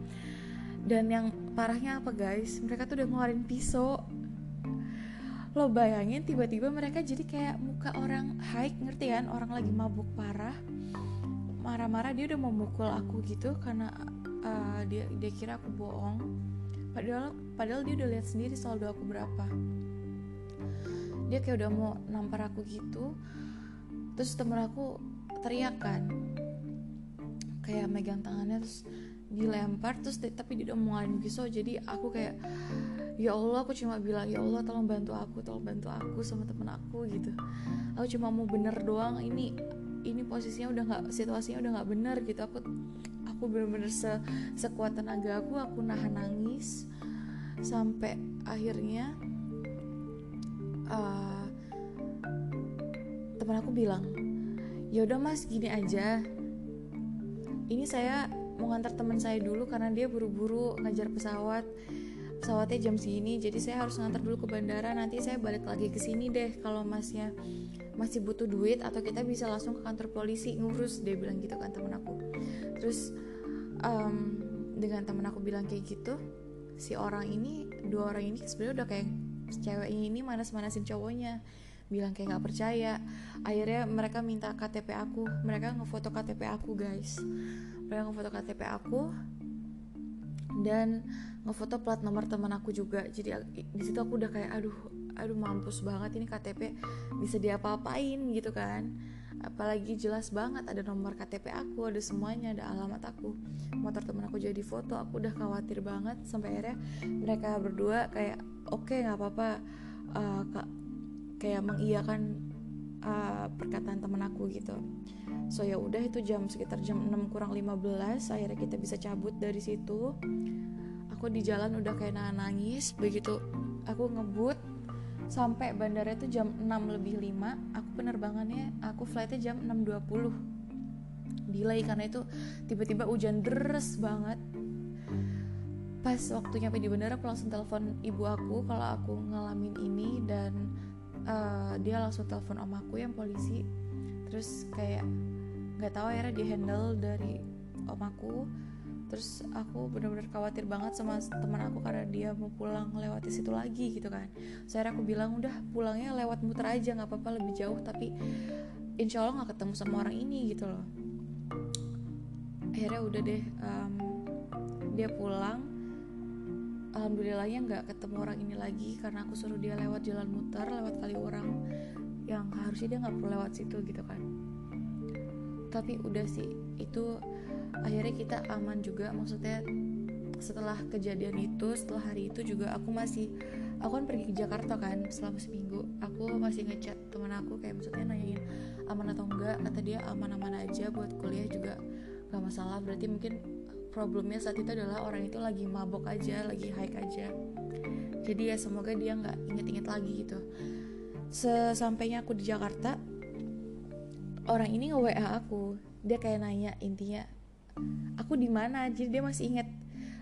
Dan 0.81 1.13
yang 1.13 1.27
parahnya 1.53 2.01
apa 2.01 2.11
guys? 2.15 2.57
Mereka 2.63 2.89
tuh 2.89 3.03
udah 3.03 3.07
ngeluarin 3.11 3.45
pisau. 3.45 4.01
Lo 5.53 5.67
bayangin 5.67 6.23
tiba-tiba 6.23 6.71
mereka 6.71 7.03
jadi 7.03 7.27
kayak 7.27 7.57
muka 7.59 7.91
orang 7.99 8.39
high 8.55 8.73
ngerti 8.81 9.13
kan? 9.13 9.29
Orang 9.29 9.51
lagi 9.53 9.69
mabuk 9.69 10.09
parah. 10.17 10.57
Marah-marah 11.61 12.17
dia 12.17 12.31
udah 12.33 12.39
mau 12.41 12.55
mukul 12.55 12.89
aku 12.89 13.21
gitu 13.29 13.53
karena 13.61 13.93
uh, 14.47 14.81
dia 14.89 15.05
dia 15.21 15.31
kira 15.35 15.61
aku 15.61 15.69
bohong. 15.75 16.17
Padahal 16.97 17.37
padahal 17.55 17.85
dia 17.85 17.95
udah 18.01 18.09
lihat 18.17 18.27
sendiri 18.27 18.57
saldo 18.57 18.89
aku 18.89 19.05
berapa. 19.05 19.45
Dia 21.29 21.39
kayak 21.45 21.61
udah 21.61 21.71
mau 21.71 21.95
nampar 22.09 22.49
aku 22.49 22.65
gitu 22.65 23.15
terus 24.21 24.37
temen 24.37 24.61
aku 24.61 25.01
teriak 25.41 25.81
kan. 25.81 26.05
Kayak 27.65 27.89
megang 27.89 28.21
tangannya 28.21 28.61
terus 28.61 28.85
dilempar 29.33 29.97
terus 30.05 30.21
tapi 30.21 30.61
dia 30.61 30.77
udah 30.77 31.09
pisau. 31.25 31.49
Jadi 31.49 31.81
aku 31.81 32.13
kayak 32.13 32.37
ya 33.17 33.33
Allah 33.33 33.65
aku 33.65 33.73
cuma 33.73 33.97
bilang 33.97 34.29
ya 34.29 34.45
Allah 34.45 34.61
tolong 34.61 34.85
bantu 34.85 35.17
aku 35.17 35.41
tolong 35.41 35.65
bantu 35.65 35.89
aku 35.89 36.21
sama 36.21 36.45
temen 36.45 36.69
aku 36.69 37.09
gitu. 37.09 37.33
Aku 37.97 38.05
cuma 38.13 38.29
mau 38.29 38.45
bener 38.45 38.77
doang 38.85 39.25
ini 39.25 39.57
ini 40.05 40.21
posisinya 40.21 40.69
udah 40.69 40.83
nggak 40.85 41.03
situasinya 41.17 41.65
udah 41.65 41.71
nggak 41.81 41.89
bener 41.89 42.17
gitu. 42.21 42.45
Aku 42.45 42.61
aku 43.25 43.43
bener-bener 43.49 43.89
se 43.89 44.21
sekuat 44.53 45.01
tenaga 45.01 45.41
aku 45.41 45.57
aku 45.57 45.81
nahan 45.81 46.13
nangis. 46.13 46.85
Sampai 47.65 48.21
akhirnya 48.45 49.17
uh, 50.93 51.40
teman 53.51 53.67
aku 53.67 53.75
bilang 53.75 54.07
ya 54.95 55.03
udah 55.03 55.19
mas 55.19 55.43
gini 55.51 55.67
aja. 55.67 56.23
Ini 57.67 57.83
saya 57.83 58.31
mau 58.63 58.71
ngantar 58.71 58.95
teman 58.95 59.19
saya 59.19 59.43
dulu 59.43 59.67
karena 59.67 59.91
dia 59.91 60.07
buru-buru 60.07 60.79
ngajar 60.79 61.11
pesawat. 61.11 61.67
Pesawatnya 62.39 62.79
jam 62.79 62.95
segini 62.95 63.43
jadi 63.43 63.59
saya 63.59 63.77
harus 63.83 63.99
ngantar 63.99 64.23
dulu 64.23 64.47
ke 64.47 64.55
bandara. 64.55 64.95
Nanti 64.95 65.19
saya 65.19 65.43
balik 65.43 65.67
lagi 65.67 65.91
ke 65.91 65.99
sini 65.99 66.31
deh 66.31 66.63
kalau 66.63 66.87
masnya 66.87 67.35
masih 67.99 68.23
butuh 68.23 68.47
duit 68.47 68.87
atau 68.87 69.03
kita 69.03 69.27
bisa 69.27 69.51
langsung 69.51 69.75
ke 69.75 69.83
kantor 69.83 70.15
polisi 70.15 70.55
ngurus 70.55 71.03
dia 71.03 71.19
bilang 71.19 71.43
gitu 71.43 71.59
kan 71.59 71.75
temen 71.75 71.91
aku. 71.91 72.23
Terus 72.79 73.11
um, 73.83 74.47
dengan 74.79 75.03
temen 75.03 75.27
aku 75.27 75.43
bilang 75.43 75.67
kayak 75.67 75.91
gitu 75.91 76.23
si 76.79 76.95
orang 76.95 77.27
ini 77.27 77.67
dua 77.91 78.15
orang 78.15 78.31
ini 78.31 78.47
sebenarnya 78.47 78.75
udah 78.79 78.87
kayak 78.87 79.11
cewek 79.59 79.91
ini 79.91 80.23
manas-manasin 80.23 80.87
cowoknya 80.87 81.43
bilang 81.91 82.15
kayak 82.15 82.33
nggak 82.33 82.45
percaya. 82.47 83.03
Akhirnya 83.43 83.85
mereka 83.85 84.23
minta 84.23 84.55
KTP 84.55 84.95
aku. 84.95 85.27
Mereka 85.43 85.77
ngefoto 85.77 86.15
KTP 86.15 86.47
aku 86.47 86.79
guys. 86.79 87.19
Mereka 87.91 88.07
ngefoto 88.09 88.31
KTP 88.31 88.63
aku 88.71 89.11
dan 90.63 91.03
ngefoto 91.43 91.83
plat 91.83 92.01
nomor 92.01 92.31
teman 92.31 92.55
aku 92.55 92.71
juga. 92.71 93.03
Jadi 93.11 93.35
di 93.75 93.83
situ 93.83 93.99
aku 93.99 94.17
udah 94.17 94.31
kayak 94.31 94.51
aduh 94.55 94.77
aduh 95.19 95.37
mampus 95.37 95.85
banget 95.85 96.17
ini 96.17 96.25
KTP 96.25 96.79
bisa 97.19 97.37
diapa-apain 97.43 98.23
gitu 98.31 98.55
kan. 98.55 98.95
Apalagi 99.41 99.97
jelas 99.97 100.31
banget 100.31 100.69
ada 100.69 100.85
nomor 100.85 101.17
KTP 101.17 101.51
aku 101.51 101.91
ada 101.91 101.99
semuanya 101.99 102.55
ada 102.55 102.71
alamat 102.71 103.03
aku. 103.11 103.35
Motor 103.75 104.07
teman 104.07 104.31
aku 104.31 104.39
jadi 104.39 104.63
foto. 104.63 104.95
Aku 104.95 105.19
udah 105.19 105.35
khawatir 105.35 105.83
banget 105.83 106.23
sampai 106.23 106.55
akhirnya 106.55 106.77
mereka 107.03 107.59
berdua 107.59 108.07
kayak 108.15 108.39
oke 108.71 108.87
okay, 108.87 109.03
nggak 109.03 109.19
apa-apa 109.19 109.49
uh, 110.15 110.43
kayak 111.41 111.65
mengiyakan 111.65 112.37
uh, 113.01 113.49
perkataan 113.57 113.99
temen 113.99 114.21
aku 114.21 114.53
gitu. 114.53 114.77
So 115.51 115.67
ya 115.67 115.81
udah 115.81 115.99
itu 116.05 116.23
jam 116.23 116.47
sekitar 116.47 116.79
jam 116.85 117.11
6 117.11 117.33
kurang 117.33 117.57
15 117.57 118.31
akhirnya 118.31 118.59
kita 118.61 118.77
bisa 118.77 119.01
cabut 119.01 119.35
dari 119.41 119.59
situ. 119.59 120.15
Aku 121.17 121.33
di 121.33 121.41
jalan 121.41 121.81
udah 121.81 121.97
kayak 121.97 122.17
nangis 122.17 122.93
begitu 122.97 123.41
aku 123.89 124.09
ngebut 124.09 124.57
sampai 125.31 125.73
bandara 125.77 126.17
itu 126.17 126.27
jam 126.27 126.53
6 126.59 126.67
lebih 126.97 127.21
5 127.23 127.77
aku 127.77 127.89
penerbangannya 127.97 128.73
aku 128.83 129.07
flightnya 129.07 129.53
jam 129.53 129.57
6.20 129.63 130.51
delay 131.51 131.83
karena 131.83 132.07
itu 132.07 132.23
tiba-tiba 132.71 133.05
hujan 133.09 133.43
deras 133.43 133.99
banget. 133.99 134.39
Pas 136.01 136.21
waktu 136.33 136.65
nyampe 136.65 136.81
di 136.81 136.89
bandara 136.89 137.21
aku 137.21 137.29
langsung 137.29 137.53
telepon 137.53 138.01
ibu 138.01 138.25
aku 138.25 138.65
kalau 138.65 138.87
aku 138.97 139.13
ngalamin 139.21 139.75
ini 139.85 140.25
dan 140.25 140.73
uh, 141.27 141.75
dia 141.81 142.01
langsung 142.01 142.29
telepon 142.29 142.61
om 142.61 142.73
aku 142.77 143.01
yang 143.01 143.13
polisi. 143.13 143.65
Terus 144.31 144.69
kayak 144.73 145.05
nggak 145.81 145.93
tahu 145.97 146.07
akhirnya 146.13 146.35
di 146.35 146.45
handle 146.47 146.95
dari 146.97 147.35
om 147.89 148.01
aku. 148.01 148.47
Terus 149.11 149.43
aku 149.59 149.91
benar-benar 149.91 150.31
khawatir 150.31 150.71
banget 150.71 150.95
sama 150.95 151.19
teman 151.19 151.67
aku 151.67 151.83
karena 151.83 152.07
dia 152.07 152.31
mau 152.31 152.47
pulang 152.55 152.95
lewat 152.95 153.27
situ 153.27 153.51
lagi 153.51 153.99
gitu 153.99 154.07
kan. 154.07 154.31
Saya 154.71 154.95
aku 154.95 155.03
bilang 155.03 155.35
udah 155.35 155.51
pulangnya 155.75 156.15
lewat 156.15 156.47
muter 156.47 156.63
aja 156.79 156.95
nggak 156.95 157.11
apa-apa 157.11 157.43
lebih 157.43 157.53
jauh. 157.59 157.79
Tapi 157.83 158.15
insya 159.03 159.27
Allah 159.27 159.43
nggak 159.43 159.51
ketemu 159.59 159.73
sama 159.75 160.07
orang 160.07 160.15
ini 160.15 160.55
gitu 160.55 160.71
loh. 160.71 160.85
Akhirnya 162.71 163.01
udah 163.03 163.21
deh 163.27 163.43
um, 163.67 163.93
dia 164.95 165.09
pulang 165.11 165.70
alhamdulillahnya 166.95 167.59
nggak 167.67 167.83
ketemu 167.95 168.17
orang 168.19 168.39
ini 168.43 168.55
lagi 168.59 168.91
karena 168.99 169.23
aku 169.23 169.35
suruh 169.39 169.59
dia 169.59 169.79
lewat 169.79 170.03
jalan 170.03 170.27
muter 170.27 170.67
lewat 170.67 170.95
kali 170.99 171.15
orang 171.15 171.49
yang 172.27 172.47
harusnya 172.55 172.95
dia 172.95 172.99
nggak 173.03 173.15
perlu 173.19 173.29
lewat 173.31 173.53
situ 173.55 173.77
gitu 173.83 174.03
kan. 174.07 174.21
Tapi 175.71 176.03
udah 176.03 176.27
sih 176.27 176.51
itu 176.83 177.19
akhirnya 177.87 178.15
kita 178.15 178.37
aman 178.51 178.83
juga. 178.83 179.15
Maksudnya 179.15 179.63
setelah 180.41 180.79
kejadian 180.89 181.37
itu 181.37 181.77
setelah 181.77 182.11
hari 182.11 182.33
itu 182.33 182.43
juga 182.43 182.73
aku 182.75 182.91
masih 182.91 183.29
aku 183.79 184.01
kan 184.01 184.05
pergi 184.09 184.25
ke 184.31 184.35
Jakarta 184.35 184.75
kan 184.79 185.07
selama 185.11 185.39
seminggu. 185.39 185.87
Aku 186.03 186.27
masih 186.39 186.67
ngechat 186.67 186.99
teman 187.15 187.31
aku 187.35 187.59
kayak 187.63 187.79
maksudnya 187.79 188.07
nanyain 188.07 188.41
aman 188.91 189.15
atau 189.15 189.27
enggak 189.31 189.63
kata 189.63 189.81
dia 189.83 189.99
aman-aman 190.11 190.67
aja 190.67 190.91
buat 190.91 191.15
kuliah 191.23 191.47
juga 191.47 191.79
gak 192.31 192.43
masalah. 192.43 192.83
Berarti 192.83 193.07
mungkin 193.07 193.60
problemnya 193.91 194.39
saat 194.39 194.57
itu 194.57 194.71
adalah 194.71 195.03
orang 195.03 195.27
itu 195.27 195.39
lagi 195.43 195.67
mabok 195.67 196.07
aja 196.07 196.47
lagi 196.47 196.71
hike 196.71 196.97
aja. 196.97 197.27
Jadi 198.23 198.43
ya 198.55 198.57
semoga 198.57 198.95
dia 198.95 199.19
nggak 199.19 199.37
inget-inget 199.51 199.87
lagi 199.91 200.13
gitu. 200.25 200.39
Sesampainya 201.31 202.23
aku 202.23 202.39
di 202.39 202.47
Jakarta 202.47 202.95
orang 204.47 204.71
ini 204.71 204.95
nge 204.95 204.99
WA 204.99 205.27
aku. 205.43 205.79
Dia 206.01 206.17
kayak 206.17 206.41
nanya 206.41 206.73
intinya 206.81 207.27
aku 208.17 208.39
di 208.39 208.47
mana? 208.47 208.87
Jadi 208.89 209.11
dia 209.11 209.23
masih 209.23 209.51
inget 209.51 209.69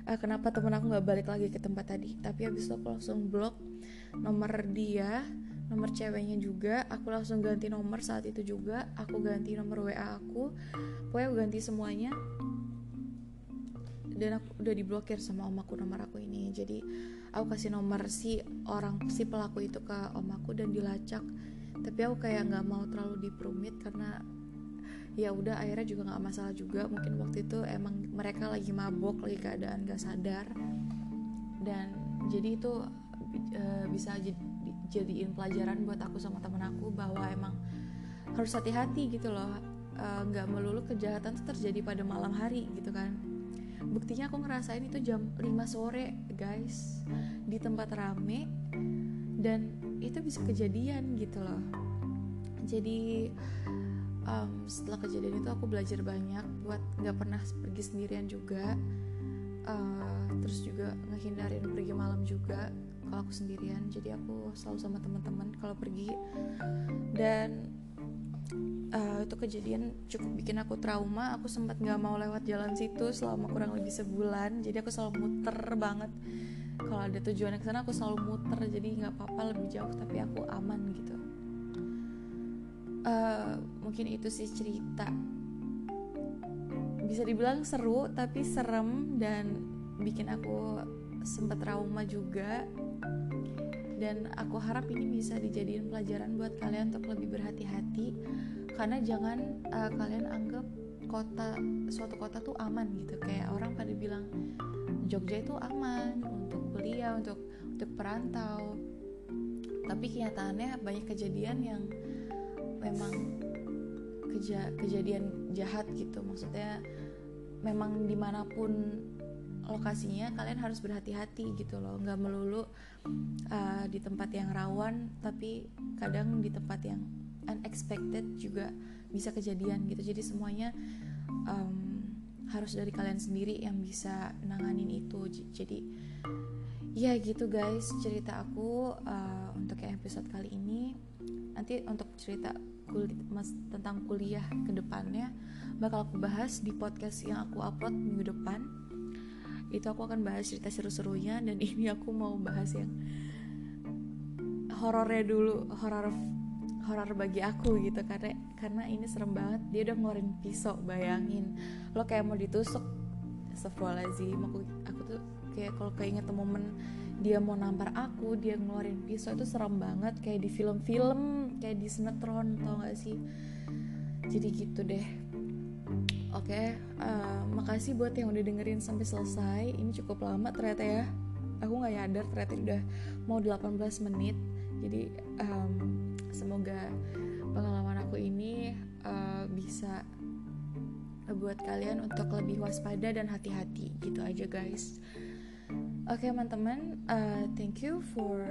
uh, 0.09 0.17
kenapa 0.17 0.49
temen 0.49 0.73
aku 0.73 0.89
nggak 0.89 1.07
balik 1.07 1.27
lagi 1.29 1.53
ke 1.53 1.61
tempat 1.61 1.95
tadi? 1.95 2.17
Tapi 2.19 2.49
habis 2.49 2.67
itu 2.67 2.75
aku 2.75 2.97
langsung 2.97 3.29
blok 3.29 3.55
nomor 4.17 4.65
dia 4.73 5.23
nomor 5.69 5.93
ceweknya 5.93 6.41
juga. 6.41 6.89
Aku 6.89 7.13
langsung 7.13 7.45
ganti 7.45 7.69
nomor 7.69 8.01
saat 8.01 8.25
itu 8.25 8.41
juga. 8.41 8.89
Aku 8.97 9.21
ganti 9.21 9.53
nomor 9.53 9.93
WA 9.93 10.17
aku. 10.17 10.57
Pokoknya 11.13 11.27
aku 11.29 11.37
ganti 11.37 11.59
semuanya 11.61 12.11
dan 14.19 14.43
aku 14.43 14.61
udah 14.61 14.75
diblokir 14.75 15.19
sama 15.23 15.47
omaku 15.47 15.79
nomor 15.79 16.05
aku 16.05 16.19
ini. 16.19 16.51
Jadi 16.51 16.83
aku 17.33 17.55
kasih 17.55 17.73
nomor 17.73 18.11
si 18.11 18.43
orang 18.67 19.07
si 19.09 19.25
pelaku 19.25 19.65
itu 19.71 19.81
ke 19.81 19.99
omaku 20.19 20.59
dan 20.59 20.75
dilacak. 20.75 21.23
Tapi 21.79 22.01
aku 22.05 22.19
kayak 22.27 22.51
nggak 22.51 22.65
mau 22.67 22.83
terlalu 22.91 23.31
diperumit 23.31 23.79
karena 23.79 24.19
ya 25.19 25.35
udah 25.35 25.59
akhirnya 25.63 25.87
juga 25.87 26.03
nggak 26.13 26.23
masalah 26.23 26.53
juga. 26.53 26.91
Mungkin 26.91 27.13
waktu 27.23 27.47
itu 27.47 27.59
emang 27.63 27.95
mereka 28.11 28.51
lagi 28.51 28.75
mabok 28.75 29.25
lagi 29.25 29.39
keadaan 29.39 29.87
gak 29.87 30.03
sadar. 30.03 30.47
Dan 31.63 31.95
jadi 32.31 32.59
itu 32.59 32.83
e, 33.55 33.63
bisa 33.91 34.19
jadiin 34.89 35.37
pelajaran 35.37 35.87
buat 35.87 36.01
aku 36.03 36.19
sama 36.19 36.43
temen 36.43 36.63
aku 36.65 36.91
bahwa 36.91 37.23
emang 37.31 37.55
harus 38.35 38.53
hati-hati 38.55 39.11
gitu 39.15 39.31
loh. 39.31 39.79
Eh, 39.99 40.23
nggak 40.31 40.47
uh, 40.47 40.51
melulu 40.55 40.79
kejahatan 40.87 41.35
itu 41.35 41.43
terjadi 41.43 41.83
pada 41.83 42.03
malam 42.07 42.31
hari 42.31 42.71
gitu 42.79 42.95
kan 42.95 43.19
buktinya 43.85 44.26
aku 44.26 44.42
ngerasain 44.42 44.85
itu 44.87 44.99
jam 45.02 45.30
5 45.37 45.44
sore 45.66 46.14
guys. 46.35 47.02
Di 47.49 47.58
tempat 47.61 47.94
rame 47.94 48.49
dan 49.38 49.70
itu 50.02 50.18
bisa 50.18 50.42
kejadian 50.42 51.14
gitu 51.14 51.38
loh. 51.38 51.62
Jadi 52.66 53.30
um, 54.26 54.66
setelah 54.68 54.99
kejadian 55.00 55.40
itu 55.40 55.49
aku 55.49 55.64
belajar 55.64 56.02
banyak 56.02 56.44
buat 56.66 56.82
nggak 57.00 57.16
pernah 57.16 57.40
pergi 57.40 57.82
sendirian 57.82 58.26
juga. 58.26 58.75
Uh, 59.68 60.25
terus 60.40 60.64
juga 60.64 60.97
ngehindarin 61.12 61.61
pergi 61.61 61.92
malam 61.92 62.25
juga 62.25 62.73
kalau 63.08 63.25
aku 63.25 63.32
sendirian. 63.32 63.88
Jadi 63.88 64.12
aku 64.12 64.52
selalu 64.52 64.78
sama 64.82 64.99
teman-teman 65.00 65.49
kalau 65.62 65.76
pergi. 65.78 66.11
Dan 67.14 67.77
uh, 68.95 69.21
itu 69.25 69.35
kejadian 69.37 69.93
cukup 70.09 70.31
bikin 70.40 70.57
aku 70.61 70.81
trauma. 70.81 71.37
Aku 71.37 71.47
sempat 71.50 71.81
nggak 71.81 72.00
mau 72.00 72.17
lewat 72.17 72.45
jalan 72.49 72.73
situ 72.75 73.12
selama 73.12 73.49
kurang 73.50 73.76
lebih 73.76 73.93
sebulan. 73.93 74.64
Jadi 74.64 74.76
aku 74.81 74.90
selalu 74.93 75.12
muter 75.19 75.59
banget. 75.76 76.11
Kalau 76.78 77.02
ada 77.05 77.19
tujuan 77.19 77.59
ke 77.59 77.64
sana 77.67 77.83
aku 77.85 77.93
selalu 77.93 78.19
muter. 78.25 78.59
Jadi 78.69 78.88
nggak 79.02 79.12
apa-apa 79.19 79.43
lebih 79.52 79.67
jauh 79.69 79.93
tapi 79.93 80.17
aku 80.23 80.40
aman 80.49 80.81
gitu. 80.95 81.17
Uh, 83.09 83.57
mungkin 83.85 84.07
itu 84.09 84.28
sih 84.28 84.49
cerita. 84.49 85.09
Bisa 87.09 87.25
dibilang 87.25 87.64
seru 87.64 88.09
tapi 88.12 88.45
serem 88.45 89.17
dan 89.17 89.57
bikin 89.99 90.28
aku 90.28 90.85
sempat 91.26 91.61
trauma 91.61 92.07
juga 92.07 92.64
dan 93.99 94.31
aku 94.38 94.62
harap 94.62 94.87
ini 94.88 95.19
bisa 95.19 95.37
dijadiin 95.37 95.90
pelajaran 95.90 96.38
buat 96.38 96.55
kalian 96.62 96.95
untuk 96.95 97.11
lebih 97.11 97.38
berhati-hati. 97.38 98.14
Karena 98.78 99.02
jangan 99.02 99.38
uh, 99.75 99.90
kalian 99.90 100.26
anggap 100.31 100.67
kota 101.11 101.59
suatu 101.90 102.14
kota 102.14 102.38
tuh 102.38 102.55
aman 102.62 102.87
gitu. 102.95 103.19
Kayak 103.19 103.50
orang 103.50 103.75
pada 103.75 103.90
bilang 103.90 104.31
Jogja 105.11 105.43
itu 105.43 105.59
aman 105.59 106.23
untuk 106.23 106.62
kuliah 106.78 107.19
untuk 107.19 107.38
untuk 107.75 107.90
perantau. 107.99 108.78
Tapi 109.88 110.07
kenyataannya 110.07 110.78
banyak 110.78 111.05
kejadian 111.11 111.59
yang 111.64 111.83
memang 112.78 113.43
keja 114.31 114.71
kejadian 114.78 115.50
jahat 115.50 115.90
gitu. 115.99 116.23
Maksudnya 116.23 116.78
memang 117.67 118.07
di 118.07 118.14
mana 118.14 118.47
pun 118.47 119.02
lokasinya 119.69 120.33
kalian 120.35 120.59
harus 120.59 120.81
berhati-hati 120.81 121.55
gitu 121.61 121.77
loh. 121.79 122.01
Nggak 122.01 122.19
melulu 122.19 122.65
uh, 123.53 123.85
di 123.87 124.01
tempat 124.01 124.33
yang 124.33 124.51
rawan 124.51 125.13
tapi 125.21 125.69
kadang 126.01 126.41
di 126.41 126.49
tempat 126.49 126.81
yang 126.83 127.01
unexpected 127.49 128.41
juga 128.41 128.73
bisa 129.13 129.33
kejadian 129.33 129.89
gitu. 129.89 130.13
Jadi 130.13 130.21
semuanya 130.25 130.73
um, 131.49 132.04
harus 132.49 132.76
dari 132.76 132.89
kalian 132.89 133.21
sendiri 133.21 133.61
yang 133.61 133.81
bisa 133.85 134.33
nanganin 134.45 134.89
itu. 134.89 135.21
Jadi 135.52 135.85
ya 136.97 137.15
gitu 137.21 137.47
guys 137.47 137.93
cerita 138.00 138.43
aku 138.43 138.97
uh, 139.04 139.52
untuk 139.52 139.81
episode 139.85 140.28
kali 140.33 140.49
ini. 140.52 140.97
Nanti 141.52 141.85
untuk 141.85 142.09
cerita 142.17 142.54
kul 142.89 143.13
mas 143.28 143.52
tentang 143.69 144.00
kuliah 144.09 144.45
ke 144.65 144.73
depannya 144.73 145.28
bakal 145.76 146.09
aku 146.09 146.17
bahas 146.19 146.65
di 146.65 146.73
podcast 146.73 147.23
yang 147.23 147.45
aku 147.45 147.61
upload 147.61 147.93
minggu 147.93 148.33
depan 148.33 148.65
itu 149.69 149.85
aku 149.85 150.09
akan 150.09 150.25
bahas 150.25 150.49
cerita 150.49 150.73
seru-serunya 150.73 151.41
dan 151.45 151.61
ini 151.69 151.93
aku 151.93 152.09
mau 152.13 152.37
bahas 152.41 152.73
yang 152.73 152.89
horornya 154.78 155.25
dulu 155.26 155.69
horor 155.83 156.15
horor 156.89 157.13
bagi 157.13 157.45
aku 157.45 157.76
gitu. 157.85 158.00
Karena 158.07 158.33
karena 158.57 158.83
ini 158.89 159.04
serem 159.04 159.37
banget. 159.37 159.61
Dia 159.69 159.81
udah 159.93 159.97
ngeluarin 160.00 160.31
pisau 160.41 160.81
bayangin. 160.81 161.52
Lo 161.93 162.09
kayak 162.09 162.25
mau 162.25 162.39
ditusuk. 162.39 162.81
Astagfirullahaladzim 163.52 164.39
aku 164.39 164.59
aku 164.87 165.00
tuh 165.04 165.21
kayak 165.52 165.75
kalau 165.76 165.93
keinget 165.99 166.25
momen 166.31 166.78
dia 167.19 167.43
mau 167.43 167.59
nampar 167.59 167.91
aku 167.99 168.39
dia 168.39 168.54
ngeluarin 168.54 169.04
pisau 169.04 169.37
itu 169.37 169.45
serem 169.45 169.76
banget. 169.76 170.17
Kayak 170.25 170.49
di 170.49 170.50
film-film 170.50 171.21
kayak 171.61 171.76
di 171.76 171.89
sinetron 171.91 172.57
tau 172.63 172.81
gak 172.81 172.97
sih? 172.97 173.19
Jadi 174.28 174.49
gitu 174.54 174.81
deh 174.87 175.27
Oke, 176.39 176.55
okay, 176.55 176.79
uh, 177.03 177.11
eh, 177.11 177.41
makasih 177.51 177.99
buat 177.99 178.15
yang 178.15 178.31
udah 178.31 178.47
dengerin 178.47 178.79
sampai 178.79 179.03
selesai. 179.03 179.75
Ini 179.75 179.91
cukup 179.91 180.23
lama 180.23 180.55
ternyata 180.55 180.87
ya. 180.87 181.03
Aku 181.67 181.83
nggak 181.83 181.95
nyadar 181.99 182.25
ternyata 182.31 182.55
udah 182.55 182.81
mau 183.27 183.43
18 183.43 184.07
menit. 184.07 184.39
Jadi 184.79 185.11
um, 185.43 185.75
semoga 186.31 186.95
pengalaman 187.59 188.07
aku 188.07 188.23
ini 188.23 188.71
uh, 189.03 189.51
bisa 189.51 190.07
buat 191.27 191.59
kalian 191.59 192.07
untuk 192.07 192.31
lebih 192.31 192.63
waspada 192.63 193.11
dan 193.11 193.27
hati-hati 193.27 193.99
gitu 193.99 194.23
aja 194.23 194.47
guys. 194.47 195.03
Oke 196.07 196.23
okay, 196.23 196.29
teman-teman, 196.31 197.03
uh, 197.11 197.51
thank 197.59 197.83
you 197.83 197.99
for 198.15 198.47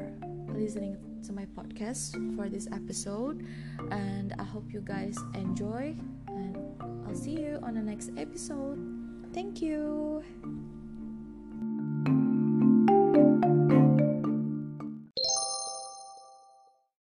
listening 0.51 0.99
to 1.23 1.31
my 1.31 1.47
podcast 1.55 2.19
for 2.35 2.51
this 2.51 2.67
episode, 2.75 3.47
and 3.95 4.35
I 4.35 4.43
hope 4.43 4.75
you 4.75 4.83
guys 4.83 5.15
enjoy. 5.39 5.95
I'll 7.07 7.15
see 7.15 7.39
you 7.39 7.57
on 7.63 7.75
the 7.75 7.81
next 7.81 8.11
episode. 8.17 8.77
Thank 9.33 9.61
you. 9.61 10.23